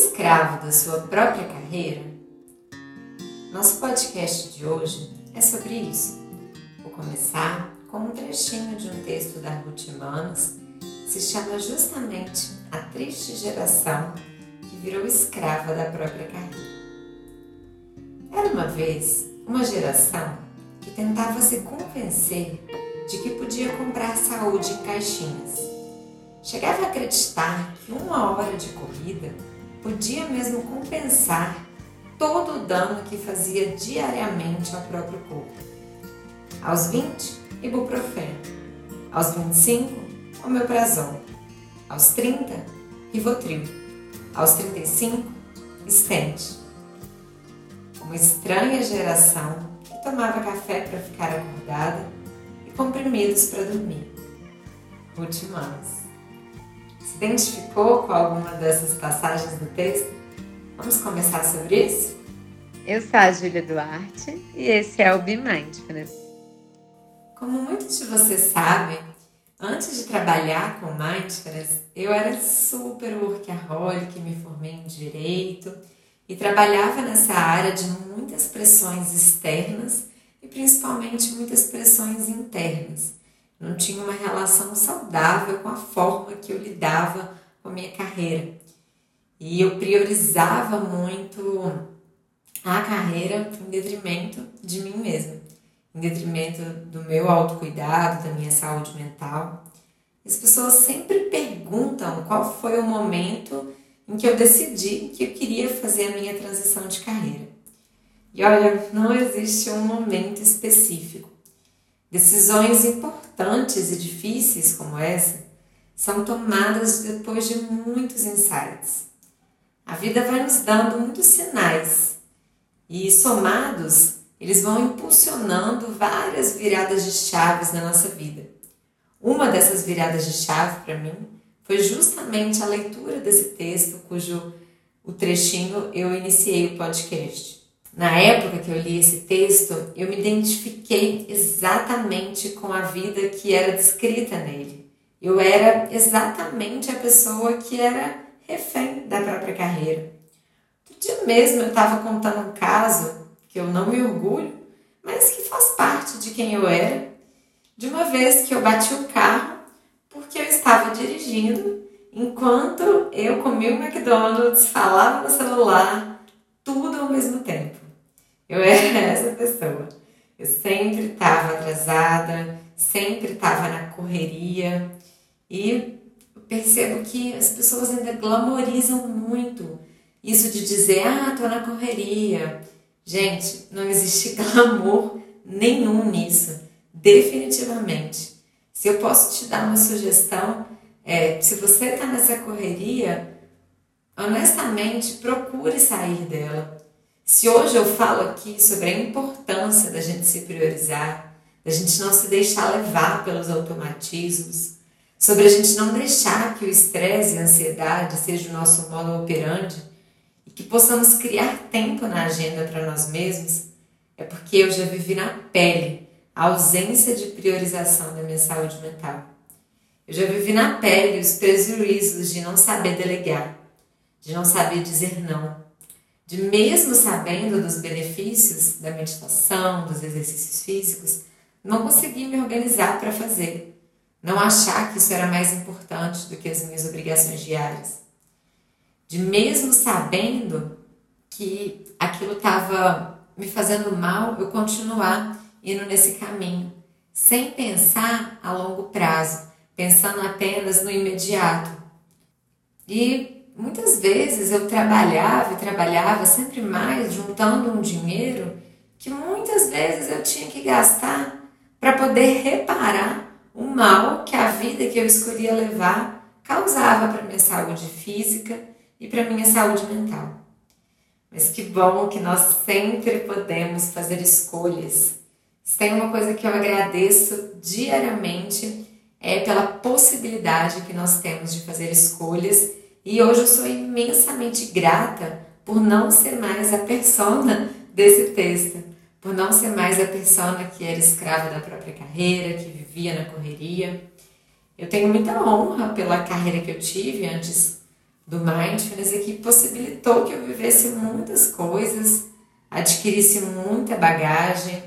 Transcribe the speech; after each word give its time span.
escravo 0.00 0.64
da 0.64 0.72
sua 0.72 1.00
própria 1.00 1.46
carreira? 1.46 2.00
Nosso 3.52 3.78
podcast 3.80 4.56
de 4.56 4.64
hoje 4.64 5.14
é 5.34 5.42
sobre 5.42 5.74
isso. 5.74 6.18
Vou 6.82 6.90
começar 6.90 7.76
com 7.86 7.98
um 7.98 8.10
trechinho 8.10 8.76
de 8.76 8.88
um 8.88 9.02
texto 9.02 9.40
da 9.40 9.50
Ruth 9.50 9.88
Manos, 9.98 10.54
que 10.80 11.10
se 11.10 11.20
chama 11.20 11.58
justamente 11.58 12.52
A 12.72 12.78
Triste 12.78 13.36
Geração 13.36 14.14
que 14.62 14.76
Virou 14.76 15.06
Escrava 15.06 15.74
da 15.74 15.84
Própria 15.84 16.28
Carreira. 16.28 16.80
Era 18.32 18.48
uma 18.54 18.68
vez 18.68 19.26
uma 19.46 19.62
geração 19.62 20.38
que 20.80 20.92
tentava 20.92 21.42
se 21.42 21.60
convencer 21.60 22.58
de 23.06 23.18
que 23.18 23.30
podia 23.30 23.68
comprar 23.76 24.16
saúde 24.16 24.72
em 24.72 24.78
caixinhas. 24.78 25.60
Chegava 26.42 26.84
a 26.84 26.88
acreditar 26.88 27.74
que 27.84 27.92
uma 27.92 28.30
hora 28.30 28.56
de 28.56 28.70
corrida 28.70 29.34
podia 29.82 30.26
mesmo 30.26 30.62
compensar 30.62 31.56
todo 32.18 32.56
o 32.56 32.66
dano 32.66 33.02
que 33.04 33.16
fazia 33.16 33.74
diariamente 33.74 34.74
ao 34.74 34.82
próprio 34.82 35.18
corpo. 35.20 35.52
Aos 36.62 36.88
20, 36.88 37.40
ibuprofeno. 37.62 38.38
Aos 39.10 39.34
25, 39.34 39.92
omeprazol. 40.44 41.20
Aos 41.88 42.08
30, 42.08 42.64
rivotril. 43.12 43.62
Aos 44.34 44.52
35, 44.54 45.26
stent. 45.88 46.58
Uma 48.02 48.16
estranha 48.16 48.82
geração 48.82 49.70
que 49.82 50.02
tomava 50.02 50.40
café 50.40 50.82
para 50.82 50.98
ficar 51.00 51.30
acordada 51.32 52.06
e 52.66 52.70
comprimidos 52.72 53.46
para 53.46 53.64
dormir. 53.64 54.12
Ruth. 55.16 56.09
Se 57.00 57.16
identificou 57.16 58.02
com 58.02 58.12
alguma 58.12 58.52
dessas 58.52 58.94
passagens 58.98 59.58
do 59.58 59.66
texto? 59.74 60.12
Vamos 60.76 60.98
conversar 60.98 61.44
sobre 61.44 61.86
isso? 61.86 62.16
Eu 62.86 63.00
sou 63.00 63.18
a 63.18 63.32
Júlia 63.32 63.62
Duarte 63.62 64.30
e 64.54 64.64
esse 64.64 65.00
é 65.00 65.14
o 65.14 65.22
Be 65.22 65.36
Mindfulness. 65.36 66.12
Como 67.38 67.62
muitos 67.62 67.98
de 67.98 68.04
vocês 68.04 68.52
sabem, 68.52 68.98
antes 69.58 69.96
de 69.96 70.04
trabalhar 70.04 70.78
com 70.80 70.92
Mindfulness, 70.92 71.82
eu 71.96 72.12
era 72.12 72.38
super 72.38 73.14
workaholic, 73.14 74.18
me 74.20 74.36
formei 74.36 74.72
em 74.72 74.86
Direito 74.86 75.74
e 76.28 76.36
trabalhava 76.36 77.00
nessa 77.00 77.32
área 77.32 77.72
de 77.72 77.84
muitas 77.84 78.46
pressões 78.48 79.14
externas 79.14 80.04
e 80.42 80.48
principalmente 80.48 81.32
muitas 81.32 81.64
pressões 81.64 82.28
internas. 82.28 83.19
Não 83.60 83.76
tinha 83.76 84.02
uma 84.02 84.14
relação 84.14 84.74
saudável 84.74 85.58
com 85.58 85.68
a 85.68 85.76
forma 85.76 86.32
que 86.32 86.50
eu 86.50 86.58
lidava 86.58 87.34
com 87.62 87.68
a 87.68 87.72
minha 87.72 87.92
carreira. 87.92 88.54
E 89.38 89.60
eu 89.60 89.78
priorizava 89.78 90.80
muito 90.80 91.90
a 92.64 92.80
carreira 92.80 93.50
em 93.60 93.70
detrimento 93.70 94.46
de 94.62 94.80
mim 94.80 94.96
mesma, 94.96 95.36
em 95.94 96.00
detrimento 96.00 96.62
do 96.86 97.02
meu 97.04 97.30
autocuidado, 97.30 98.26
da 98.26 98.34
minha 98.34 98.50
saúde 98.50 98.94
mental. 98.96 99.64
As 100.24 100.36
pessoas 100.36 100.74
sempre 100.74 101.30
perguntam 101.30 102.24
qual 102.24 102.58
foi 102.60 102.78
o 102.78 102.82
momento 102.82 103.74
em 104.08 104.16
que 104.16 104.26
eu 104.26 104.36
decidi 104.36 105.10
que 105.14 105.24
eu 105.24 105.32
queria 105.32 105.68
fazer 105.68 106.08
a 106.08 106.16
minha 106.18 106.34
transição 106.38 106.88
de 106.88 107.00
carreira. 107.00 107.48
E 108.32 108.42
olha, 108.44 108.88
não 108.92 109.14
existe 109.14 109.70
um 109.70 109.80
momento 109.80 110.40
específico. 110.40 111.28
Decisões 112.10 112.84
importantes 112.84 113.92
e 113.92 113.96
difíceis 113.96 114.74
como 114.74 114.98
essa 114.98 115.44
são 115.94 116.24
tomadas 116.24 117.04
depois 117.04 117.48
de 117.48 117.56
muitos 117.58 118.24
insights. 118.24 119.10
A 119.86 119.94
vida 119.94 120.22
vai 120.24 120.42
nos 120.42 120.60
dando 120.60 120.98
muitos 120.98 121.26
sinais 121.26 122.16
e 122.88 123.10
somados, 123.12 124.14
eles 124.40 124.62
vão 124.62 124.86
impulsionando 124.86 125.92
várias 125.92 126.56
viradas 126.56 127.04
de 127.04 127.12
chaves 127.12 127.72
na 127.72 127.82
nossa 127.82 128.08
vida. 128.08 128.48
Uma 129.20 129.50
dessas 129.50 129.84
viradas 129.84 130.24
de 130.24 130.32
chave 130.32 130.84
para 130.84 130.98
mim 130.98 131.12
foi 131.62 131.80
justamente 131.82 132.62
a 132.62 132.66
leitura 132.66 133.20
desse 133.20 133.50
texto, 133.50 134.00
cujo 134.08 134.54
o 135.04 135.12
trechinho 135.12 135.90
eu 135.92 136.12
iniciei 136.14 136.74
o 136.74 136.76
podcast. 136.76 137.59
Na 137.92 138.18
época 138.18 138.58
que 138.58 138.70
eu 138.70 138.78
li 138.78 138.98
esse 138.98 139.22
texto, 139.22 139.92
eu 139.96 140.08
me 140.08 140.18
identifiquei 140.18 141.26
exatamente 141.28 142.50
com 142.50 142.72
a 142.72 142.82
vida 142.82 143.28
que 143.28 143.52
era 143.52 143.76
descrita 143.76 144.36
nele. 144.36 144.90
Eu 145.20 145.38
era 145.40 145.88
exatamente 145.92 146.90
a 146.90 146.94
pessoa 146.94 147.54
que 147.54 147.80
era 147.80 148.24
refém 148.46 149.06
da 149.06 149.20
própria 149.20 149.54
carreira. 149.54 150.12
Outro 150.88 151.00
dia 151.00 151.26
mesmo 151.26 151.62
eu 151.62 151.68
estava 151.68 152.02
contando 152.02 152.48
um 152.48 152.52
caso 152.52 153.28
que 153.48 153.58
eu 153.58 153.66
não 153.66 153.86
me 153.86 154.00
orgulho, 154.02 154.52
mas 155.02 155.30
que 155.30 155.42
faz 155.42 155.70
parte 155.76 156.18
de 156.18 156.30
quem 156.30 156.54
eu 156.54 156.66
era, 156.66 157.08
de 157.76 157.88
uma 157.88 158.04
vez 158.04 158.46
que 158.46 158.54
eu 158.54 158.62
bati 158.62 158.94
o 158.94 159.04
carro 159.04 159.58
porque 160.08 160.38
eu 160.38 160.44
estava 160.44 160.94
dirigindo 160.94 161.82
enquanto 162.12 162.82
eu 163.12 163.42
comia 163.42 163.72
o 163.72 163.82
McDonald's, 163.82 164.68
falava 164.68 165.22
no 165.22 165.30
celular, 165.30 166.24
tudo 166.64 167.00
ao 167.00 167.08
mesmo 167.08 167.40
tempo. 167.40 167.49
Pessoa. 169.40 169.88
Eu 170.38 170.44
sempre 170.44 171.12
estava 171.12 171.54
atrasada, 171.54 172.60
sempre 172.76 173.32
estava 173.32 173.70
na 173.70 173.86
correria 173.86 174.90
e 175.48 175.94
percebo 176.46 177.02
que 177.02 177.32
as 177.32 177.48
pessoas 177.48 177.88
ainda 177.88 178.12
glamorizam 178.12 179.08
muito 179.08 179.78
isso 180.22 180.50
de 180.50 180.66
dizer, 180.66 181.06
ah, 181.06 181.34
tô 181.34 181.48
na 181.48 181.60
correria. 181.60 182.60
Gente, 183.02 183.68
não 183.70 183.84
existe 183.88 184.36
glamour 184.52 185.18
nenhum 185.42 186.10
nisso, 186.10 186.60
definitivamente. 186.92 188.34
Se 188.74 188.88
eu 188.88 188.98
posso 188.98 189.38
te 189.38 189.48
dar 189.48 189.68
uma 189.68 189.76
sugestão, 189.78 190.66
é, 191.02 191.40
se 191.40 191.54
você 191.54 191.94
está 191.94 192.04
nessa 192.04 192.40
correria, 192.40 193.40
honestamente, 194.14 195.14
procure 195.14 195.80
sair 195.80 196.26
dela. 196.26 196.89
Se 197.30 197.48
hoje 197.48 197.76
eu 197.76 197.84
falo 197.84 198.28
aqui 198.28 198.60
sobre 198.60 198.86
a 198.86 198.98
importância 198.98 199.92
da 199.92 200.00
gente 200.00 200.26
se 200.26 200.40
priorizar, 200.40 201.32
da 201.64 201.70
gente 201.70 202.00
não 202.00 202.12
se 202.12 202.26
deixar 202.26 202.74
levar 202.74 203.24
pelos 203.24 203.48
automatismos, 203.48 204.78
sobre 205.16 205.44
a 205.44 205.48
gente 205.48 205.76
não 205.76 205.92
deixar 205.94 206.58
que 206.58 206.64
o 206.64 206.68
estresse 206.68 207.36
e 207.36 207.38
a 207.38 207.42
ansiedade 207.42 208.16
seja 208.16 208.50
o 208.50 208.52
nosso 208.52 208.90
modo 208.90 209.22
operandi 209.22 209.80
e 210.44 210.50
que 210.50 210.64
possamos 210.64 211.14
criar 211.14 211.56
tempo 211.70 212.04
na 212.08 212.24
agenda 212.24 212.64
para 212.64 212.84
nós 212.84 213.08
mesmos, 213.10 213.66
é 214.16 214.24
porque 214.24 214.56
eu 214.56 214.72
já 214.72 214.86
vivi 214.86 215.14
na 215.14 215.28
pele 215.52 216.08
a 216.34 216.48
ausência 216.48 217.14
de 217.14 217.26
priorização 217.26 218.12
da 218.16 218.24
minha 218.24 218.38
saúde 218.38 218.76
mental. 218.82 219.24
Eu 220.04 220.14
já 220.14 220.26
vivi 220.26 220.52
na 220.52 220.78
pele 220.78 221.20
os 221.20 221.34
prejuízos 221.34 222.32
de 222.34 222.40
não 222.40 222.56
saber 222.56 222.96
delegar, 222.96 223.56
de 224.20 224.32
não 224.34 224.44
saber 224.44 224.82
dizer 224.82 225.20
não, 225.22 225.69
de 226.30 226.42
mesmo 226.42 226.94
sabendo 226.94 227.60
dos 227.60 227.78
benefícios 227.78 228.80
da 228.80 228.92
meditação, 228.92 229.84
dos 229.88 230.00
exercícios 230.00 230.62
físicos, 230.62 231.22
não 231.62 231.82
conseguir 231.82 232.28
me 232.28 232.40
organizar 232.40 233.00
para 233.00 233.10
fazer, 233.10 233.76
não 234.22 234.38
achar 234.38 234.92
que 234.92 234.98
isso 234.98 235.12
era 235.12 235.26
mais 235.26 235.52
importante 235.52 236.28
do 236.28 236.36
que 236.36 236.48
as 236.48 236.64
minhas 236.66 236.84
obrigações 236.84 237.40
diárias. 237.40 238.02
De 239.08 239.18
mesmo 239.18 239.72
sabendo 239.72 240.78
que 241.28 241.84
aquilo 241.98 242.34
estava 242.34 243.18
me 243.36 243.48
fazendo 243.48 243.96
mal, 243.96 244.38
eu 244.38 244.52
continuar 244.52 245.36
indo 245.64 245.84
nesse 245.84 246.12
caminho, 246.12 246.72
sem 247.12 247.50
pensar 247.50 248.38
a 248.40 248.52
longo 248.52 248.84
prazo, 248.84 249.48
pensando 249.74 250.20
apenas 250.20 250.84
no 250.84 250.92
imediato. 250.92 251.70
E 252.86 253.39
muitas 253.60 254.00
vezes 254.00 254.50
eu 254.50 254.66
trabalhava 254.66 255.54
e 255.54 255.56
trabalhava 255.56 256.24
sempre 256.26 256.60
mais, 256.60 257.12
juntando 257.12 257.72
um 257.72 257.80
dinheiro 257.80 258.56
que 258.98 259.10
muitas 259.10 259.70
vezes 259.70 260.10
eu 260.10 260.22
tinha 260.22 260.50
que 260.50 260.62
gastar 260.62 261.48
para 261.78 261.96
poder 261.96 262.42
reparar 262.42 263.36
o 263.54 263.64
mal 263.64 264.24
que 264.24 264.36
a 264.36 264.50
vida 264.50 264.86
que 264.86 264.98
eu 264.98 265.06
escolhia 265.06 265.54
levar 265.54 266.40
causava 266.42 267.12
para 267.12 267.22
minha 267.22 267.38
saúde 267.38 267.86
física 267.86 268.58
e 268.98 269.08
para 269.08 269.24
minha 269.24 269.46
saúde 269.46 269.86
mental. 269.86 270.40
Mas 271.30 271.50
que 271.50 271.62
bom 271.62 272.08
que 272.08 272.18
nós 272.18 272.64
sempre 272.64 273.20
podemos 273.20 273.90
fazer 273.92 274.20
escolhas 274.20 275.20
se 275.70 275.78
tem 275.78 275.94
uma 275.94 276.10
coisa 276.10 276.34
que 276.34 276.44
eu 276.44 276.52
agradeço 276.52 277.52
diariamente 277.62 278.88
é 279.20 279.38
pela 279.38 279.68
possibilidade 279.68 280.80
que 280.80 280.92
nós 280.92 281.20
temos 281.20 281.54
de 281.54 281.60
fazer 281.60 281.92
escolhas 281.92 282.72
e 283.04 283.22
hoje 283.22 283.40
eu 283.40 283.46
sou 283.46 283.66
imensamente 283.66 284.66
grata 284.66 285.46
por 285.64 285.80
não 285.80 286.10
ser 286.10 286.32
mais 286.32 286.72
a 286.74 286.78
persona 286.78 287.70
desse 287.94 288.30
texto, 288.30 288.82
por 289.20 289.34
não 289.34 289.52
ser 289.52 289.68
mais 289.68 290.00
a 290.00 290.06
persona 290.06 290.64
que 290.64 290.84
era 290.84 290.98
escrava 290.98 291.50
da 291.50 291.60
própria 291.60 291.94
carreira, 291.94 292.58
que 292.58 292.70
vivia 292.70 293.14
na 293.14 293.24
correria. 293.26 294.04
Eu 294.76 294.88
tenho 294.88 295.08
muita 295.08 295.42
honra 295.42 295.90
pela 295.90 296.22
carreira 296.22 296.60
que 296.60 296.70
eu 296.70 296.78
tive 296.78 297.26
antes 297.26 297.80
do 298.26 298.38
Mindfulness 298.38 299.12
e 299.12 299.18
que 299.20 299.32
possibilitou 299.34 300.24
que 300.24 300.32
eu 300.32 300.46
vivesse 300.46 300.88
muitas 300.90 301.48
coisas, 301.48 302.26
adquirisse 302.70 303.40
muita 303.40 303.96
bagagem 303.96 304.82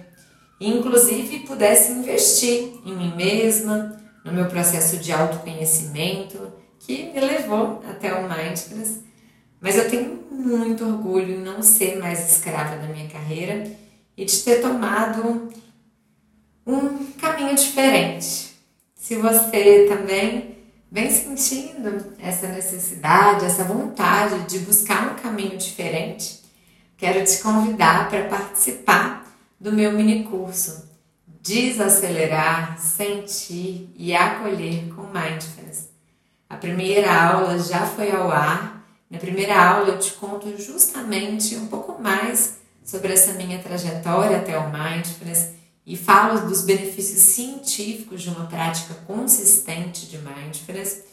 e, 0.59 0.69
inclusive, 0.69 1.39
pudesse 1.39 1.92
investir 1.92 2.74
em 2.86 2.95
mim 2.95 3.13
mesma, 3.16 4.00
no 4.24 4.31
meu 4.31 4.45
processo 4.45 4.98
de 4.98 5.12
autoconhecimento, 5.12 6.62
que 6.85 7.12
me 7.13 7.19
levou 7.19 7.81
até 7.89 8.13
o 8.13 8.30
Mindfulness. 8.30 9.00
Mas 9.59 9.77
eu 9.77 9.89
tenho 9.89 10.21
muito 10.30 10.85
orgulho 10.85 11.35
em 11.35 11.39
não 11.39 11.63
ser 11.63 11.97
mais 11.97 12.30
escrava 12.30 12.75
da 12.75 12.88
minha 12.88 13.09
carreira 13.09 13.71
e 14.18 14.25
de 14.25 14.44
ter 14.44 14.62
tomado 14.62 15.50
um 16.68 17.12
caminho 17.13 17.56
diferente. 17.56 18.53
Se 18.94 19.15
você 19.15 19.88
também 19.88 20.57
vem 20.91 21.09
sentindo 21.09 22.13
essa 22.19 22.47
necessidade, 22.47 23.45
essa 23.45 23.63
vontade 23.63 24.47
de 24.47 24.59
buscar 24.59 25.13
um 25.13 25.15
caminho 25.15 25.57
diferente, 25.57 26.41
quero 26.97 27.24
te 27.24 27.41
convidar 27.41 28.09
para 28.09 28.25
participar 28.25 29.33
do 29.59 29.71
meu 29.71 29.94
mini 29.94 30.25
curso 30.25 30.91
Desacelerar, 31.41 32.80
Sentir 32.80 33.89
e 33.97 34.13
Acolher 34.15 34.88
com 34.94 35.03
Mindfulness. 35.03 35.93
A 36.54 36.56
primeira 36.58 37.12
aula 37.12 37.58
já 37.58 37.84
foi 37.84 38.12
ao 38.12 38.30
ar. 38.30 38.86
Na 39.10 39.18
primeira 39.18 39.60
aula 39.60 39.90
eu 39.90 39.98
te 39.98 40.12
conto 40.12 40.56
justamente 40.56 41.56
um 41.56 41.66
pouco 41.66 42.00
mais 42.00 42.58
sobre 42.86 43.12
essa 43.12 43.34
minha 43.34 43.58
trajetória 43.58 44.38
até 44.38 44.56
o 44.56 44.72
Mindfulness 44.72 45.50
e 45.84 45.98
falo 45.98 46.48
dos 46.48 46.62
benefícios 46.62 47.22
científicos 47.22 48.22
de 48.22 48.30
uma 48.30 48.46
prática 48.46 48.94
consistente 49.08 50.06
de 50.06 50.20
mindfulness 50.20 51.04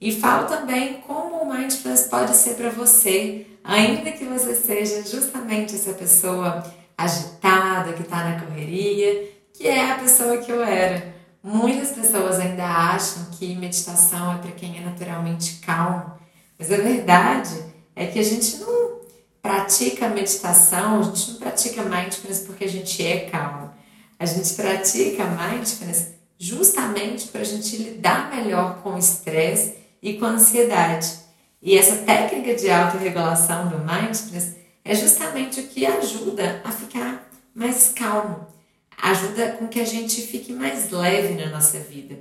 e 0.00 0.10
falo 0.10 0.48
também 0.48 1.02
como 1.06 1.42
o 1.42 1.52
mindfulness 1.52 2.06
pode 2.06 2.34
ser 2.34 2.54
para 2.54 2.70
você, 2.70 3.46
ainda 3.62 4.10
que 4.10 4.24
você 4.24 4.54
seja 4.54 5.06
justamente 5.06 5.74
essa 5.74 5.92
pessoa 5.92 6.64
agitada, 6.96 7.92
que 7.92 8.02
está 8.02 8.24
na 8.24 8.40
correria, 8.40 9.28
que 9.52 9.68
é 9.68 9.92
a 9.92 9.98
pessoa 9.98 10.38
que 10.38 10.50
eu 10.50 10.62
era. 10.62 11.17
Muitas 11.50 11.92
pessoas 11.92 12.38
ainda 12.38 12.62
acham 12.62 13.24
que 13.30 13.56
meditação 13.56 14.34
é 14.34 14.36
para 14.36 14.50
quem 14.50 14.76
é 14.76 14.82
naturalmente 14.82 15.60
calmo, 15.64 16.12
mas 16.58 16.70
a 16.70 16.76
verdade 16.76 17.64
é 17.96 18.04
que 18.04 18.18
a 18.18 18.22
gente 18.22 18.58
não 18.58 18.98
pratica 19.40 20.10
meditação, 20.10 21.00
a 21.00 21.02
gente 21.04 21.30
não 21.30 21.38
pratica 21.38 21.82
mindfulness 21.84 22.40
porque 22.40 22.64
a 22.64 22.68
gente 22.68 23.02
é 23.02 23.30
calmo. 23.30 23.70
A 24.18 24.26
gente 24.26 24.52
pratica 24.52 25.24
mindfulness 25.24 26.08
justamente 26.38 27.28
para 27.28 27.40
a 27.40 27.44
gente 27.44 27.78
lidar 27.78 28.30
melhor 28.30 28.82
com 28.82 28.90
o 28.90 28.98
estresse 28.98 29.76
e 30.02 30.18
com 30.18 30.26
a 30.26 30.32
ansiedade. 30.32 31.10
E 31.62 31.78
essa 31.78 31.96
técnica 31.96 32.54
de 32.56 32.70
autorregulação 32.70 33.68
do 33.68 33.78
mindfulness 33.78 34.54
é 34.84 34.94
justamente 34.94 35.60
o 35.60 35.66
que 35.66 35.86
ajuda 35.86 36.60
a 36.62 36.70
ficar 36.70 37.26
mais 37.54 37.90
calmo, 37.96 38.46
ajuda 39.00 39.52
com 39.52 39.68
que 39.68 39.80
a 39.80 39.84
gente 39.84 40.20
fique 40.22 40.52
mais 40.52 40.90
leve 40.90 41.34
na 41.34 41.50
nossa 41.50 41.78
vida. 41.78 42.18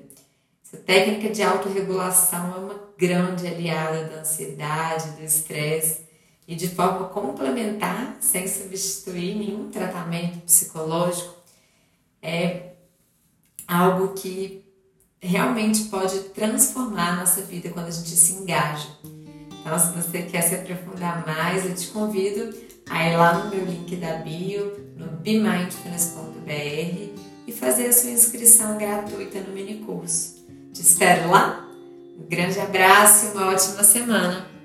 Essa 0.64 0.78
técnica 0.78 1.30
de 1.30 1.42
autorregulação 1.42 2.54
é 2.54 2.58
uma 2.58 2.80
grande 2.98 3.48
aliada 3.48 4.06
da 4.06 4.22
ansiedade, 4.22 5.12
do 5.12 5.24
estresse 5.24 6.08
e 6.48 6.56
de 6.56 6.68
forma 6.70 7.08
complementar, 7.10 8.18
sem 8.20 8.48
substituir 8.48 9.36
nenhum 9.36 9.70
tratamento 9.70 10.40
psicológico, 10.40 11.36
é 12.22 12.74
algo 13.68 14.14
que 14.14 14.66
realmente 15.22 15.86
pode 15.86 16.20
transformar 16.30 17.14
a 17.14 17.16
nossa 17.18 17.42
vida 17.42 17.70
quando 17.70 17.88
a 17.88 17.92
gente 17.92 18.10
se 18.10 18.34
engaja. 18.34 18.88
Então, 19.60 19.78
se 19.78 19.92
você 19.92 20.22
quer 20.24 20.42
se 20.42 20.56
aprofundar 20.56 21.26
mais, 21.26 21.66
eu 21.66 21.76
te 21.76 21.88
convido 21.88 22.56
a 22.90 23.10
ir 23.10 23.18
lá 23.18 23.34
no 23.34 23.50
meu 23.50 23.66
link 23.66 23.96
da 23.96 24.18
bio, 24.18 24.78
no 24.96 25.08
bemindfulness.br 25.08 27.18
e 27.48 27.52
fazer 27.52 27.88
a 27.88 27.94
sua 27.94 28.12
inscrição 28.12 28.78
gratuita 28.78 29.40
no 29.40 29.54
mini 29.54 29.76
curso. 29.86 30.46
Te 30.74 30.82
espero 30.82 31.30
lá. 31.30 31.66
Um 32.20 32.28
grande 32.28 32.60
abraço 32.60 33.28
e 33.28 33.32
uma 33.32 33.52
ótima 33.52 33.84
semana. 33.84 34.57